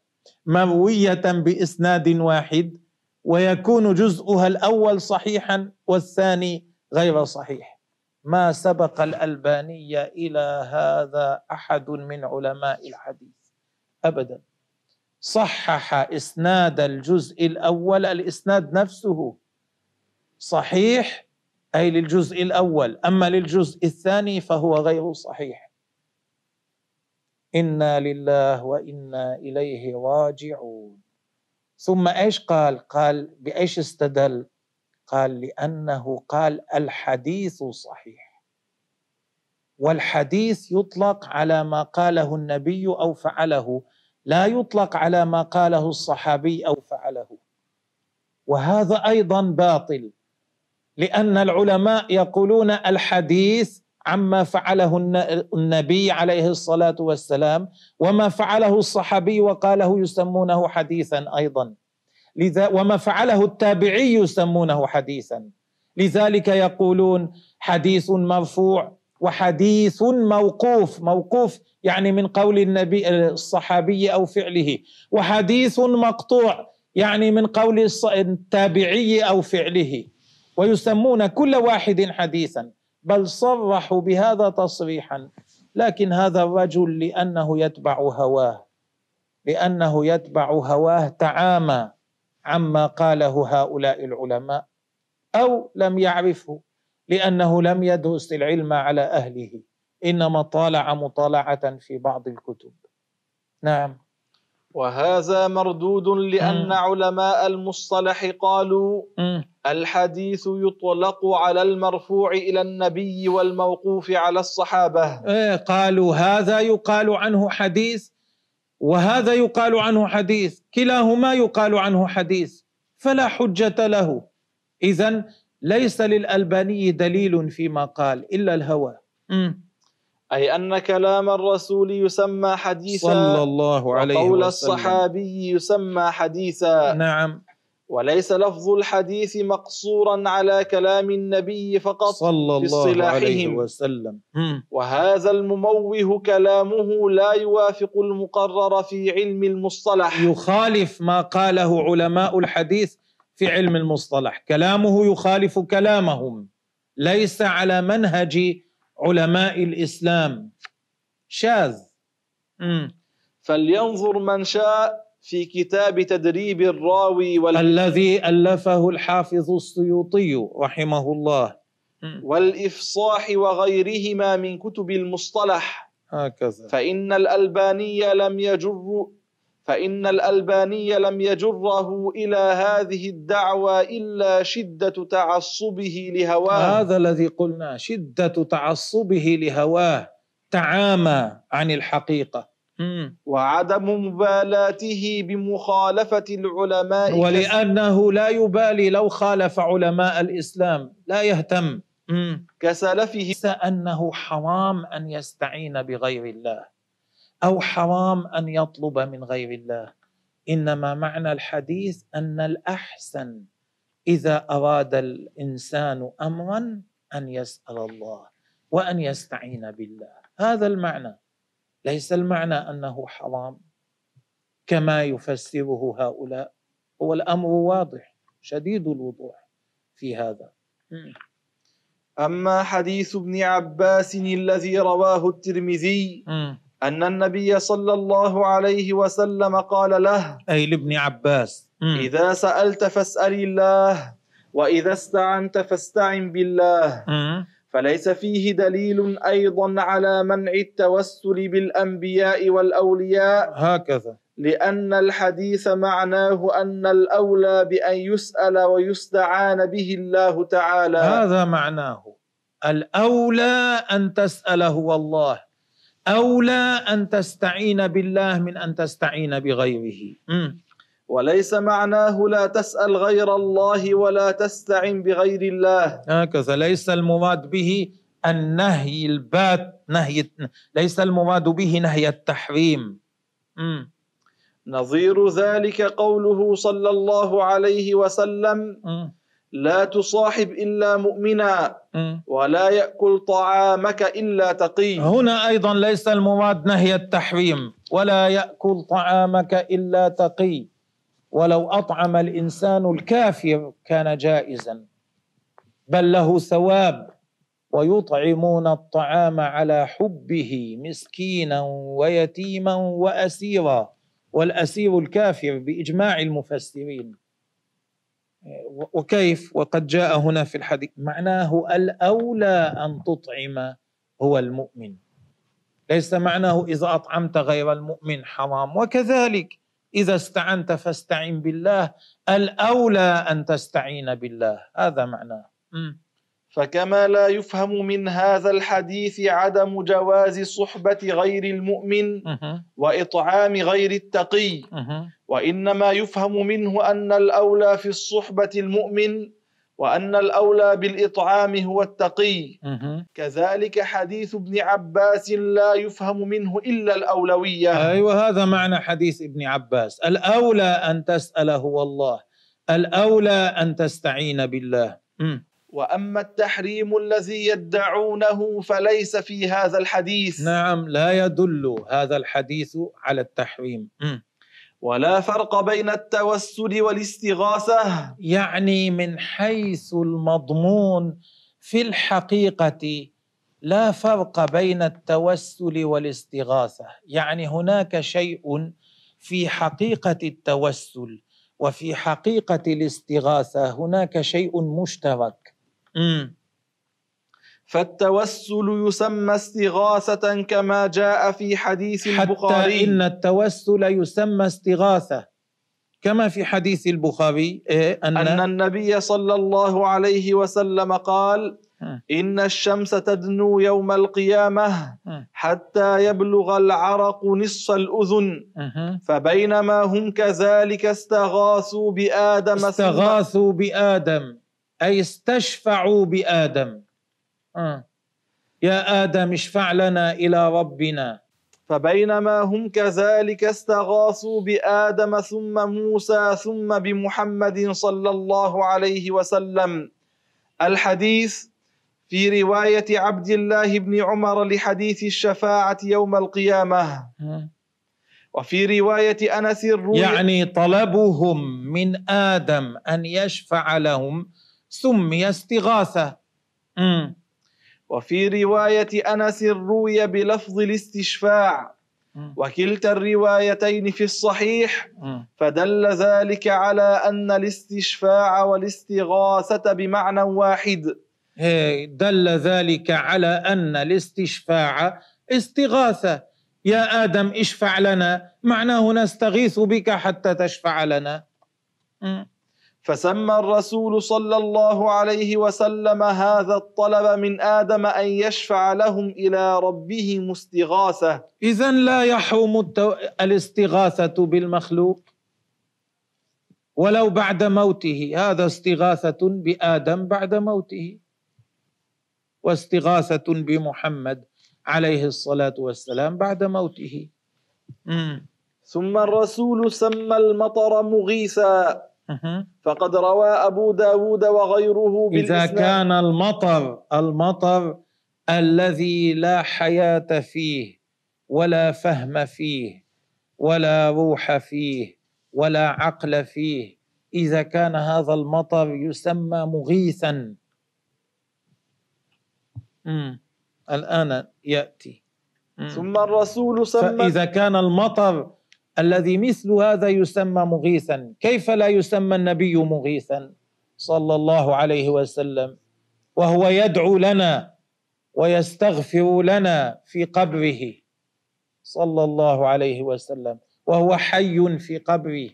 مروية 0.47 1.23
بإسناد 1.47 2.09
واحد 2.09 2.79
ويكون 3.25 3.95
جزءها 3.95 4.47
الأول 4.47 5.01
صحيحا 5.01 5.71
والثاني 5.87 6.67
غير 6.95 7.25
صحيح. 7.25 7.81
ما 8.25 8.53
سبق 8.53 9.01
الألباني 9.01 10.03
إلى 10.05 10.47
هذا 10.71 11.43
أحد 11.53 11.91
من 11.91 12.25
علماء 12.25 12.89
الحديث؟ 12.89 13.39
ابدا. 14.05 14.41
صحح 15.21 15.95
إسناد 15.95 16.81
الجزء 16.81 17.47
الأول 17.47 18.07
الإسناد 18.07 18.73
نفسه 18.73 19.35
صحيح 20.39 21.27
أي 21.75 21.91
للجزء 21.91 22.43
الأول. 22.43 23.01
أما 23.05 23.31
للجزء 23.31 23.87
الثاني 23.87 24.41
فهو 24.41 24.75
غير 24.75 25.13
صحيح. 25.13 25.73
إنا 27.55 28.01
لله 28.01 28.65
وإنا 28.65 29.35
إليه 29.35 29.97
راجعون. 29.97 31.03
ثم 31.79 32.09
إيش 32.09 32.41
قال؟ 32.41 32.79
قال 32.79 33.35
بإيش 33.41 33.79
استدل؟ 33.79 34.47
قال 35.07 35.41
لأنه 35.41 36.25
قال 36.29 36.75
الحديث 36.75 37.65
صحيح. 37.65 38.45
والحديث 39.79 40.73
يطلق 40.73 41.27
على 41.27 41.65
ما 41.65 41.83
قاله 41.83 42.35
النبي 42.35 42.87
أو 42.87 43.15
فعله. 43.15 43.83
لا 44.25 44.47
يطلق 44.47 44.97
على 44.97 45.25
ما 45.25 45.43
قاله 45.43 45.89
الصحابي 45.89 46.67
أو 46.67 46.75
فعله. 46.75 47.39
وهذا 48.47 48.97
أيضا 49.07 49.43
باطل. 49.43 50.13
لأن 50.97 51.37
العلماء 51.37 52.07
يقولون 52.11 52.71
الحديث 52.71 53.79
عما 54.07 54.45
فعله 54.45 54.97
النبي 55.55 56.11
عليه 56.11 56.49
الصلاة 56.49 56.97
والسلام 57.01 57.69
وما 58.01 58.29
فعله 58.29 58.79
الصحابي 58.79 59.41
وقاله 59.41 60.01
يسمونه 60.01 60.69
حديثا 60.69 61.37
أيضا. 61.37 61.75
لذا 62.37 62.69
وما 62.69 62.97
فعله 62.97 63.45
التابعي 63.45 64.15
يسمونه 64.15 64.87
حديثا. 64.87 65.45
لذلك 65.97 66.49
يقولون 66.49 67.33
حديث 67.59 68.11
مرفوع 68.11 68.99
وحديث 69.21 70.03
موقوف. 70.03 71.01
موقوف 71.01 71.59
يعني 71.83 72.13
من 72.13 72.27
قول 72.27 72.59
النبي 72.59 73.09
الصحابي 73.09 74.13
أو 74.13 74.27
فعله. 74.27 74.79
وحديث 75.11 75.79
مقطوع 75.81 76.73
يعني 76.95 77.31
من 77.31 77.47
قول 77.47 77.89
التابعي 78.15 79.21
أو 79.21 79.41
فعله. 79.41 80.05
ويسمون 80.57 81.27
كل 81.27 81.57
واحد 81.57 82.03
حديثا 82.11 82.73
بل 83.03 83.27
صرحوا 83.29 84.01
بهذا 84.01 84.51
تصريحا 84.51 85.29
لكن 85.75 86.13
هذا 86.13 86.43
الرجل 86.43 86.99
لأنه 86.99 87.61
يتبع 87.61 87.99
هواه 87.99 88.67
لأنه 89.45 90.07
يتبع 90.07 90.51
هواه 90.51 91.09
تعامى 91.09 91.91
عما 92.45 92.87
قاله 92.87 93.63
هؤلاء 93.63 94.05
العلماء 94.05 94.67
أو 95.35 95.71
لم 95.75 95.99
يعرفه 95.99 96.61
لأنه 97.09 97.63
لم 97.63 97.83
يدرس 97.83 98.33
العلم 98.33 98.73
على 98.73 99.01
أهله 99.01 99.63
إنما 100.05 100.43
طالع 100.43 100.95
مطالعة 100.95 101.79
في 101.79 101.99
بعض 101.99 102.29
الكتب. 102.29 102.73
نعم. 103.63 104.02
وهذا 104.75 105.49
مردود 105.49 106.09
لأن 106.09 106.69
م. 106.69 106.73
علماء 106.73 107.47
المصطلح 107.47 108.31
قالوا 108.41 109.03
م. 109.19 109.43
الحديث 109.67 110.45
يطلق 110.47 111.27
على 111.27 111.63
المرفوع 111.63 112.31
إلى 112.33 112.61
النبي 112.61 113.29
والموقوف 113.29 114.11
على 114.11 114.41
الصحابة 114.41 115.05
إيه 115.27 115.57
قالوا 115.57 116.15
هذا 116.15 116.61
يقال 116.61 117.11
عنه 117.17 117.49
حديث 117.51 118.09
وهذا 118.81 119.33
يقال 119.35 119.79
عنه 119.79 120.07
حديث 120.07 120.61
كلاهما 120.75 121.35
يقال 121.35 121.79
عنه 121.79 122.07
حديث 122.07 122.61
فلا 122.97 123.29
حجة 123.29 123.87
له 123.87 124.23
اذا 124.83 125.25
ليس 125.63 126.01
للألباني 126.01 126.91
دليل 126.93 127.51
فيما 127.51 127.85
قال 127.85 128.35
إلا 128.35 128.55
الهوى 128.55 128.97
م. 129.31 129.53
أي 130.33 130.55
أن 130.55 130.79
كلام 130.79 131.31
الرسول 131.31 131.91
يسمى 131.91 132.57
حديثا 132.57 133.07
صلى 133.07 133.43
الله 133.43 133.95
عليه 133.95 134.15
وسلم. 134.15 134.27
وقول 134.27 134.45
الصحابي 134.45 135.51
يسمى 135.51 136.03
حديثا. 136.03 136.93
نعم. 136.93 137.43
وليس 137.89 138.33
لفظ 138.33 138.69
الحديث 138.69 139.37
مقصورا 139.37 140.29
على 140.29 140.65
كلام 140.65 141.11
النبي 141.11 141.81
فقط 141.81 142.15
صلى 142.15 142.57
الله 142.57 143.05
عليه 143.05 143.49
وسلم. 143.49 144.19
وهذا 144.71 145.31
المموه 145.31 146.19
كلامه 146.19 147.11
لا 147.11 147.33
يوافق 147.33 147.91
المقرر 147.97 148.83
في 148.83 149.11
علم 149.11 149.45
المصطلح. 149.45 150.21
يخالف 150.23 151.01
ما 151.01 151.21
قاله 151.21 151.83
علماء 151.83 152.39
الحديث 152.39 152.95
في 153.37 153.47
علم 153.49 153.77
المصطلح. 153.77 154.45
كلامه 154.49 155.07
يخالف 155.07 155.59
كلامهم. 155.59 156.49
ليس 156.97 157.43
على 157.43 157.83
منهج 157.83 158.63
علماء 159.03 159.63
الإسلام. 159.63 160.51
شاذ. 161.29 161.75
فلينظر 163.43 164.19
من 164.19 164.45
شاء 164.45 165.03
في 165.23 165.45
كتاب 165.45 166.03
تدريب 166.03 166.61
الراوي 166.61 167.39
وال... 167.39 167.57
الذي 167.57 168.29
ألفه 168.29 168.89
الحافظ 168.89 169.51
السيوطي 169.51 170.49
رحمه 170.57 171.13
الله. 171.13 171.57
والإفصاح 172.23 173.31
وغيرهما 173.31 174.37
من 174.37 174.59
كتب 174.59 174.91
المصطلح. 174.91 175.93
هكذا. 176.11 176.69
فإن 176.69 177.13
الألباني 177.13 178.15
لم 178.15 178.41
يجر 178.41 179.07
فإن 179.65 180.07
الألباني 180.07 180.99
لم 180.99 181.21
يجره 181.21 182.11
إلى 182.17 182.37
هذه 182.37 183.11
الدعوى 183.11 183.81
إلا 183.99 184.43
شدة 184.43 185.05
تعصبه 185.11 186.13
لهواه. 186.15 186.81
هذا 186.81 186.97
الذي 186.97 187.27
قلنا 187.27 187.77
شدة 187.77 188.29
تعصبه 188.29 189.39
لهواه 189.43 190.11
تعامى 190.51 191.33
عن 191.53 191.71
الحقيقة. 191.71 192.53
وعدم 193.27 194.07
مبالاته 194.07 195.23
بمخالفة 195.29 196.25
العلماء 196.31 197.19
ولأنه 197.19 198.13
لا 198.13 198.29
يبالي 198.29 198.91
لو 198.91 199.09
خالف 199.09 199.61
علماء 199.61 200.21
الإسلام 200.21 200.93
لا 201.07 201.23
يهتم. 201.23 201.81
كسلفه 202.61 203.51
أنه 203.51 204.13
حرام 204.13 204.87
أن 204.87 205.11
يستعين 205.11 205.83
بغير 205.83 206.25
الله. 206.25 206.72
أو 207.45 207.61
حرام 207.61 208.27
أن 208.27 208.49
يطلب 208.49 208.99
من 208.99 209.25
غير 209.25 209.51
الله. 209.51 209.93
إنما 210.49 210.95
معنى 210.95 211.33
الحديث 211.33 212.03
أن 212.15 212.41
الأحسن 212.41 213.45
إذا 214.07 214.47
أراد 214.51 214.95
الإنسان 214.95 216.11
امرا 216.23 216.83
أن 217.15 217.31
يسأل 217.31 217.79
الله 217.79 218.27
وأن 218.71 219.01
يستعين 219.01 219.71
بالله. 219.71 220.13
هذا 220.41 220.67
المعنى. 220.67 221.19
ليس 221.85 222.13
المعنى 222.13 222.55
أنه 222.55 223.07
حرام 223.07 223.61
كما 224.67 225.05
يفسره 225.05 225.97
هؤلاء. 225.99 226.53
هو 227.03 227.15
الأمر 227.15 227.49
واضح 227.49 228.17
شديد 228.41 228.89
الوضوح 228.89 229.49
في 229.97 230.17
هذا. 230.17 230.51
أما 232.19 232.63
حديث 232.63 233.17
ابن 233.17 233.43
عباس 233.43 234.15
الذي 234.15 234.79
رواه 234.79 235.29
الترمذي 235.29 236.25
أن 236.83 237.03
النبي 237.03 237.59
صلى 237.59 237.93
الله 237.93 238.47
عليه 238.47 238.93
وسلم 238.93 239.57
قال 239.61 240.03
له 240.03 240.39
أي 240.51 240.67
لابن 240.67 240.93
عباس. 240.97 241.69
إذا 241.83 242.33
سألت 242.33 242.85
فاسأل 242.85 243.35
الله 243.35 244.15
وإذا 244.53 244.93
استعنت 244.93 245.59
فاستعن 245.59 246.33
بالله. 246.33 247.05
فليس 247.73 248.09
فيه 248.09 248.53
دليل 248.53 249.19
أيضا 249.23 249.81
على 249.81 250.23
منع 250.25 250.53
التوسل 250.53 251.49
بالأنبياء 251.49 252.51
والأولياء. 252.51 253.53
هكذا. 253.57 254.17
لأن 254.39 254.95
الحديث 254.95 255.69
معناه 255.69 256.49
أن 256.61 256.87
الأولى 256.87 257.65
بأن 257.65 257.97
يسأل 257.97 258.59
ويستعان 258.59 259.67
به 259.67 259.95
الله 259.99 260.45
تعالى. 260.45 260.99
هذا 260.99 261.45
معناه. 261.45 262.05
الأولى 262.67 263.85
أن 263.93 264.15
تسأله 264.15 264.77
والله 264.77 265.52
أولى 266.09 266.83
أن 266.89 267.09
تستعين 267.09 267.89
بالله 267.89 268.39
من 268.39 268.57
أن 268.57 268.75
تستعين 268.75 269.41
بغيره. 269.41 270.17
وليس 271.09 271.55
معناه 271.55 272.17
لا 272.29 272.47
تسأل 272.47 272.97
غير 272.97 273.37
الله 273.37 273.95
ولا 273.95 274.31
تستعن 274.31 275.03
بغير 275.03 275.43
الله. 275.43 276.03
هكذا 276.09 276.57
ليس 276.57 276.89
المراد 276.89 277.51
به 277.51 277.89
النهي 278.27 279.07
البات 279.07 279.85
نهي 279.89 280.25
ليس 280.75 281.01
المراد 281.01 281.49
به 281.49 281.79
نهي 281.79 282.09
التحريم. 282.09 282.99
م. 283.57 283.85
نظير 284.67 285.29
ذلك 285.29 285.83
قوله 285.83 286.55
صلى 286.55 286.91
الله 286.91 287.45
عليه 287.45 287.95
وسلم. 287.95 288.59
م. 288.85 289.22
لا 289.53 289.85
تصاحب 289.85 290.51
إلا 290.51 290.97
مؤمنا. 290.97 291.77
ولا 292.27 292.69
يأكل 292.69 293.19
طعامك 293.19 294.03
إلا 294.03 294.53
تقي. 294.53 294.99
هنا 294.99 295.49
أيضا 295.49 295.75
ليس 295.75 296.09
المراد 296.09 296.67
نهي 296.67 296.95
التحريم 296.95 297.73
ولا 297.93 298.29
يأكل 298.29 298.83
طعامك 298.83 299.55
إلا 299.55 300.09
تقي. 300.09 300.67
ولو 301.31 301.71
أطعم 301.71 302.17
الإنسان 302.17 302.91
الكافر 302.91 303.73
كان 303.85 304.17
جائزا 304.17 304.85
بل 305.89 306.13
له 306.13 306.39
ثواب 306.39 307.11
ويطعمون 307.73 308.67
الطعام 308.67 309.41
على 309.41 309.87
حبه 309.87 310.77
مسكينا 310.79 311.61
ويتيما 311.97 312.75
واسيرا 312.75 313.93
والأسير 314.33 314.99
الكافر 314.99 315.59
بإجماع 315.59 316.21
المفسرين. 316.21 317.22
وكيف 318.93 319.57
وقد 319.57 319.87
جاء 319.87 320.19
هنا 320.19 320.45
في 320.45 320.59
الحديث. 320.59 320.91
معناه 320.97 321.67
الأولى 321.73 322.75
أن 322.77 323.03
تطعم 323.07 323.75
هو 324.23 324.39
المؤمن. 324.39 324.97
ليس 325.91 326.15
معناه 326.15 326.65
إذا 326.65 326.95
أطعمت 326.95 327.37
غير 327.37 327.73
المؤمن 327.73 328.25
حرام. 328.25 328.77
وكذلك 328.77 329.59
إذا 329.95 330.15
استعنت 330.15 330.73
فاستعن 330.73 331.41
بالله. 331.41 331.95
الأولى 332.29 333.27
أن 333.31 333.45
تستعين 333.45 334.15
بالله. 334.15 334.61
هذا 334.77 335.05
معناه. 335.05 335.47
فكما 336.53 337.09
لا 337.09 337.29
يفهم 337.29 337.87
من 337.87 338.09
هذا 338.09 338.51
الحديث 338.51 339.21
عدم 339.21 339.83
جواز 339.83 340.41
صحبة 340.41 340.99
غير 341.03 341.45
المؤمن 341.45 342.23
وإطعام 342.77 343.57
غير 343.57 343.91
التقي. 343.91 344.63
وإنما 345.29 345.93
يفهم 345.93 346.47
منه 346.47 346.91
أن 346.91 347.13
الأولى 347.13 347.79
في 347.79 347.89
الصحبة 347.89 348.51
المؤمن 348.57 349.31
وأن 349.79 350.15
الأولى 350.15 350.77
بالإطعام 350.77 351.57
هو 351.57 351.83
التقي. 351.83 352.59
كذلك 353.15 353.81
حديث 353.81 354.35
ابن 354.35 354.61
عباس 354.61 355.31
لا 355.31 355.75
يفهم 355.75 356.29
منه 356.29 356.59
إلا 356.59 356.97
الأولوية. 356.97 357.91
أيوة 357.91 358.29
هذا 358.29 358.45
معنى 358.45 358.77
حديث 358.77 359.23
ابن 359.23 359.43
عباس. 359.47 360.01
الأولى 360.01 360.63
أن 360.63 361.05
تسأله 361.05 361.57
هو 361.57 361.83
الله 361.83 362.21
الأولى 362.71 363.55
أن 363.57 363.77
تستعين 363.77 364.47
بالله. 364.47 364.97
وأما 365.73 366.21
التحريم 366.21 366.97
الذي 366.97 367.47
يدعونه 367.47 368.61
فليس 368.61 369.17
في 369.17 369.49
هذا 369.49 369.79
الحديث. 369.79 370.41
نعم 370.41 370.89
لا 370.89 371.25
يدل 371.25 371.77
هذا 371.91 372.17
الحديث 372.17 372.77
على 373.05 373.21
التحريم. 373.21 373.89
ولا 374.81 375.21
فرق 375.21 375.61
بين 375.61 375.91
التوسل 375.91 376.83
والاستغاثة. 376.83 378.15
يعني 378.19 378.91
من 378.91 379.19
حيث 379.19 379.95
المضمون 379.95 381.19
في 381.61 381.83
الحقيقة 381.83 383.09
لا 383.63 383.91
فرق 383.93 384.53
بين 384.53 384.83
التوسل 384.83 385.85
والاستغاثة. 385.85 386.87
يعني 387.07 387.49
هناك 387.49 388.01
شيء 388.01 388.73
في 389.21 389.49
حقيقة 389.49 390.19
التوسل 390.23 391.23
وفي 391.59 391.95
حقيقة 391.95 392.63
الاستغاثة 392.67 393.85
هناك 393.85 394.21
شيء 394.21 394.63
مشترك. 394.63 395.42
فالتوسل 397.67 398.85
يسمى 398.87 399.35
استغاثة 399.35 400.43
كما 400.43 400.87
جاء 400.87 401.33
في 401.33 401.57
حديث 401.57 402.07
البخاري. 402.07 402.75
حتى 402.75 402.85
إن 402.85 403.03
التوسل 403.03 403.83
يسمى 403.83 404.47
استغاثة. 404.47 405.33
كما 406.03 406.29
في 406.29 406.45
حديث 406.45 406.87
البخاري 406.87 407.63
إيه 407.71 408.01
أن, 408.05 408.17
أن 408.17 408.41
النبي 408.41 409.01
صلى 409.01 409.35
الله 409.35 409.87
عليه 409.89 410.35
وسلم 410.35 410.93
قال 410.93 411.59
إن 412.11 412.41
الشمس 412.41 412.91
تدنو 412.91 413.61
يوم 413.61 413.93
القيامة 413.93 414.99
حتى 415.33 416.05
يبلغ 416.05 416.57
العرق 416.57 417.25
نصف 417.25 417.71
الأذن. 417.71 418.47
فبينما 419.07 419.83
هم 419.83 420.11
كذلك 420.11 420.87
استغاثوا 420.87 421.93
بآدم 421.93 422.65
استغاثوا 422.65 423.53
بآدم. 423.53 424.42
أي 424.83 425.01
استشفعوا 425.01 426.05
بآدم. 426.05 426.81
آه. 427.57 427.85
يا 428.63 429.05
آدم 429.05 429.33
اشفع 429.33 429.73
لنا 429.73 430.13
إلى 430.13 430.49
ربنا. 430.53 431.21
فبينما 431.69 432.41
هم 432.41 432.69
كذلك 432.69 433.45
استغاثوا 433.45 434.43
بآدم 434.43 435.21
ثم 435.21 435.69
موسى 435.69 436.37
ثم 436.45 436.79
بمحمد 436.79 437.71
صلى 437.71 438.11
الله 438.11 438.65
عليه 438.65 439.11
وسلم. 439.11 439.91
الحديث 440.63 441.47
في 442.09 442.43
رواية 442.43 442.99
عبد 442.99 443.31
الله 443.31 443.79
بن 443.79 444.03
عمر 444.03 444.45
لحديث 444.45 445.03
الشفاعة 445.03 445.79
يوم 445.85 446.17
القيامة. 446.17 447.07
وفي 448.35 448.81
رواية 448.81 449.39
أنس 449.39 449.65
الروي 449.65 449.99
يعني 449.99 450.45
طلبهم 450.45 451.67
من 451.73 452.11
آدم 452.11 452.77
أن 452.89 453.07
يشفع 453.07 453.77
لهم 453.77 454.31
سمي 454.73 455.29
استغاثة. 455.29 456.17
وفي 457.89 458.29
رواية 458.29 459.13
أنس 459.15 459.43
روي 459.43 460.07
بلفظ 460.07 460.59
الاستشفاع. 460.61 461.75
وكلتا 462.37 462.93
الروايتين 462.93 463.91
في 463.91 464.05
الصحيح. 464.05 464.89
فدل 465.37 465.87
ذلك 465.87 466.49
على 466.49 467.03
أن 467.05 467.31
الاستشفاع 467.31 468.43
والاستغاثة 468.45 469.73
بمعنى 469.73 470.23
واحد. 470.23 470.95
دل 471.89 472.29
ذلك 472.29 472.91
على 472.91 473.27
أن 473.27 473.77
الاستشفاع 473.77 475.01
استغاثة. 475.33 476.23
يا 476.65 477.05
آدم 477.05 477.33
اشفع 477.37 477.79
لنا. 477.79 478.31
معناه 478.43 478.93
نستغيث 478.93 479.59
بك 479.59 479.91
حتى 479.91 480.35
تشفع 480.35 480.85
لنا. 480.85 481.25
فسمى 482.83 483.35
الرسول 483.39 484.03
صلى 484.03 484.37
الله 484.37 484.91
عليه 484.91 485.37
وسلم 485.37 486.03
هذا 486.03 486.55
الطلب 486.57 487.19
من 487.19 487.41
آدم 487.41 487.87
أن 487.87 488.07
يشفع 488.07 488.73
لهم 488.73 489.09
إلى 489.09 489.59
ربهم 489.59 490.31
استغاثة. 490.31 491.25
اذا 491.43 491.71
لا 491.71 492.05
يحرم 492.05 492.61
التو... 492.61 492.95
الاستغاثة 493.21 494.27
بالمخلوق 494.27 495.01
ولو 496.77 497.11
بعد 497.11 497.43
موته. 497.43 498.13
هذا 498.17 498.47
استغاثة 498.47 499.19
بآدم 499.23 500.07
بعد 500.07 500.35
موته 500.35 500.99
واستغاثة 502.43 503.27
بمحمد 503.29 504.25
عليه 504.67 505.05
الصلاة 505.07 505.55
والسلام 505.59 506.17
بعد 506.17 506.45
موته. 506.45 507.09
ثم 508.65 508.99
الرسول 508.99 509.73
سمى 509.73 510.17
المطر 510.17 510.83
مغيثا. 510.83 511.92
فقد 512.63 512.97
روى 512.97 513.29
أبو 513.29 513.73
داود 513.73 514.25
وغيره 514.25 515.11
إذا 515.13 515.47
كان 515.47 515.93
المطر 515.93 516.83
المطر 516.93 517.79
الذي 518.29 519.15
لا 519.15 519.43
حياة 519.43 520.21
فيه 520.21 520.81
ولا 521.29 521.73
فهم 521.73 522.25
فيه 522.27 522.85
ولا 523.39 523.91
روح 523.91 524.37
فيه 524.37 524.99
ولا 525.33 525.69
عقل 525.69 526.25
فيه 526.25 526.77
إذا 527.15 527.43
كان 527.43 527.77
هذا 527.77 528.15
المطر 528.15 528.75
يسمى 528.75 529.47
مغيثا 529.47 530.35
مم. 532.85 533.21
الآن 533.71 534.27
يأتي 534.45 535.03
مم. 535.59 535.69
ثم 535.69 535.97
الرسول 535.97 536.67
سمى 536.67 536.99
فإذا 536.99 537.25
كان 537.25 537.57
المطر 537.57 538.31
الذي 538.79 539.19
مثل 539.19 539.53
هذا 539.53 539.89
يسمى 539.89 540.45
مغيثا. 540.45 541.15
كيف 541.21 541.51
لا 541.51 541.69
يسمى 541.69 542.17
النبي 542.17 542.57
مغيثا؟ 542.57 543.33
صلى 543.77 544.15
الله 544.15 544.57
عليه 544.57 544.89
وسلم. 544.89 545.57
وهو 546.17 546.49
يدعو 546.49 546.97
لنا 546.97 547.55
ويستغفر 548.15 549.23
لنا 549.23 549.81
في 549.87 550.05
قبره. 550.05 550.63
صلى 551.63 552.05
الله 552.05 552.47
عليه 552.47 552.83
وسلم. 552.83 553.39
وهو 553.67 553.97
حي 553.97 554.59
في 554.59 554.79
قبره. 554.79 555.29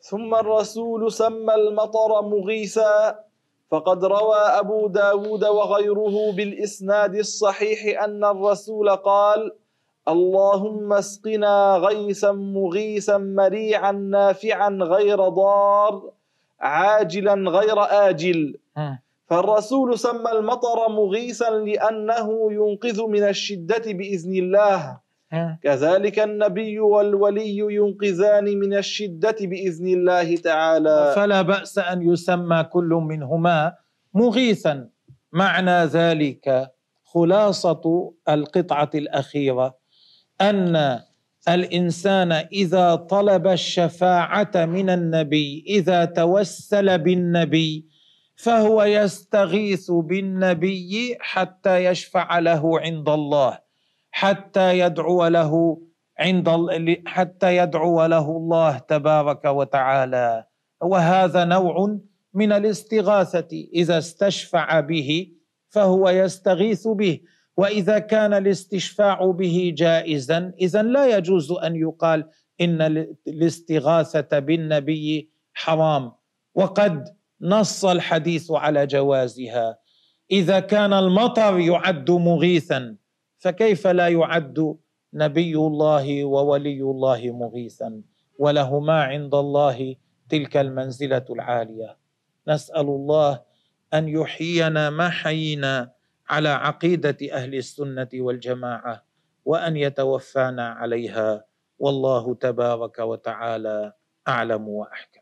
ثم 0.00 0.34
الرسول 0.34 1.12
سمى 1.12 1.54
المطر 1.54 2.22
مغيثا. 2.22 3.26
فقد 3.70 4.04
روى 4.04 4.38
أبو 4.62 4.86
داود 4.86 5.44
وغيره 5.44 6.32
بالإسناد 6.32 7.14
الصحيح 7.14 8.02
أن 8.02 8.24
الرسول 8.24 8.90
قال 8.90 9.52
اللهم 10.08 10.92
اسقنا 10.92 11.76
غيثا 11.82 12.32
مغيثا 12.32 13.18
مريعا 13.18 13.92
نافعا 13.92 14.70
غير 14.70 15.28
ضار 15.28 16.10
عاجلا 16.60 17.50
غير 17.50 17.78
آجل. 18.08 18.54
فالرسول 19.26 19.98
سمى 19.98 20.30
المطر 20.32 20.88
مغيثا 20.88 21.50
لأنه 21.50 22.52
ينقذ 22.52 23.06
من 23.06 23.22
الشدة 23.22 23.82
بإذن 23.86 24.34
الله. 24.34 25.00
كذلك 25.62 26.18
النبي 26.18 26.80
والولي 26.80 27.58
ينقذان 27.58 28.44
من 28.58 28.74
الشدة 28.74 29.36
بإذن 29.40 29.86
الله 29.86 30.36
تعالى. 30.36 31.12
فلا 31.16 31.42
بأس 31.42 31.78
أن 31.78 32.02
يسمى 32.02 32.64
كل 32.64 32.90
منهما 33.10 33.74
مغيثا. 34.14 34.88
معنى 35.32 35.84
ذلك 35.84 36.70
خلاصة 37.04 38.12
القطعة 38.28 38.90
الأخيرة. 38.94 39.85
أن 40.40 41.00
الإنسان 41.48 42.32
إذا 42.32 42.94
طلب 42.94 43.46
الشفاعة 43.46 44.54
من 44.54 44.90
النبي 44.90 45.64
إذا 45.68 46.04
توسل 46.04 46.98
بالنبي 46.98 47.86
فهو 48.36 48.82
يستغيث 48.82 49.90
بالنبي 49.90 51.16
حتى 51.20 51.84
يشفع 51.84 52.38
له 52.38 52.80
عند 52.80 53.08
الله 53.08 53.58
حتى 54.10 54.78
يدعو 54.78 55.26
له 55.26 55.78
عند 56.18 56.48
حتى 57.06 57.56
يدعو 57.56 58.06
له 58.06 58.26
الله 58.30 58.78
تبارك 58.78 59.44
وتعالى. 59.44 60.44
وهذا 60.80 61.44
نوع 61.44 61.98
من 62.34 62.52
الاستغاثة 62.52 63.52
إذا 63.74 63.98
استشفع 63.98 64.80
به 64.80 65.32
فهو 65.68 66.08
يستغيث 66.08 66.88
به. 66.88 67.20
وإذا 67.56 67.98
كان 67.98 68.34
الاستشفاع 68.34 69.24
به 69.30 69.72
جائزا 69.76 70.52
إذا 70.60 70.82
لا 70.82 71.16
يجوز 71.16 71.52
أن 71.52 71.76
يقال 71.76 72.28
إن 72.60 72.82
ال- 72.82 73.16
الاستغاثة 73.28 74.38
بالنبي 74.38 75.30
حرام. 75.54 76.12
وقد 76.54 77.16
نص 77.40 77.84
الحديث 77.84 78.50
على 78.50 78.86
جوازها. 78.86 79.78
إذا 80.30 80.60
كان 80.60 80.92
المطر 80.92 81.58
يعد 81.58 82.10
مغيثا 82.10 82.96
فكيف 83.38 83.86
لا 83.86 84.08
يعد 84.08 84.76
نبي 85.14 85.54
الله 85.56 86.24
وولي 86.24 86.80
الله 86.82 87.20
مغيثا؟ 87.30 88.02
ولهما 88.38 89.02
عند 89.02 89.34
الله 89.34 89.96
تلك 90.28 90.56
المنزلة 90.56 91.24
العالية. 91.30 91.96
نسأل 92.48 92.80
الله 92.86 93.42
أن 93.94 94.08
يحيينا 94.08 94.90
ما 94.90 95.08
حيينا 95.08 95.92
على 96.28 96.48
عقيدة 96.48 97.16
أهل 97.32 97.54
السنة 97.54 98.08
والجماعة 98.14 99.04
وأن 99.44 99.76
يتوفانا 99.76 100.68
عليها. 100.68 101.44
والله 101.78 102.34
تبارك 102.34 102.98
وتعالى 102.98 103.92
أعلم 104.28 104.68
وأحكم. 104.68 105.15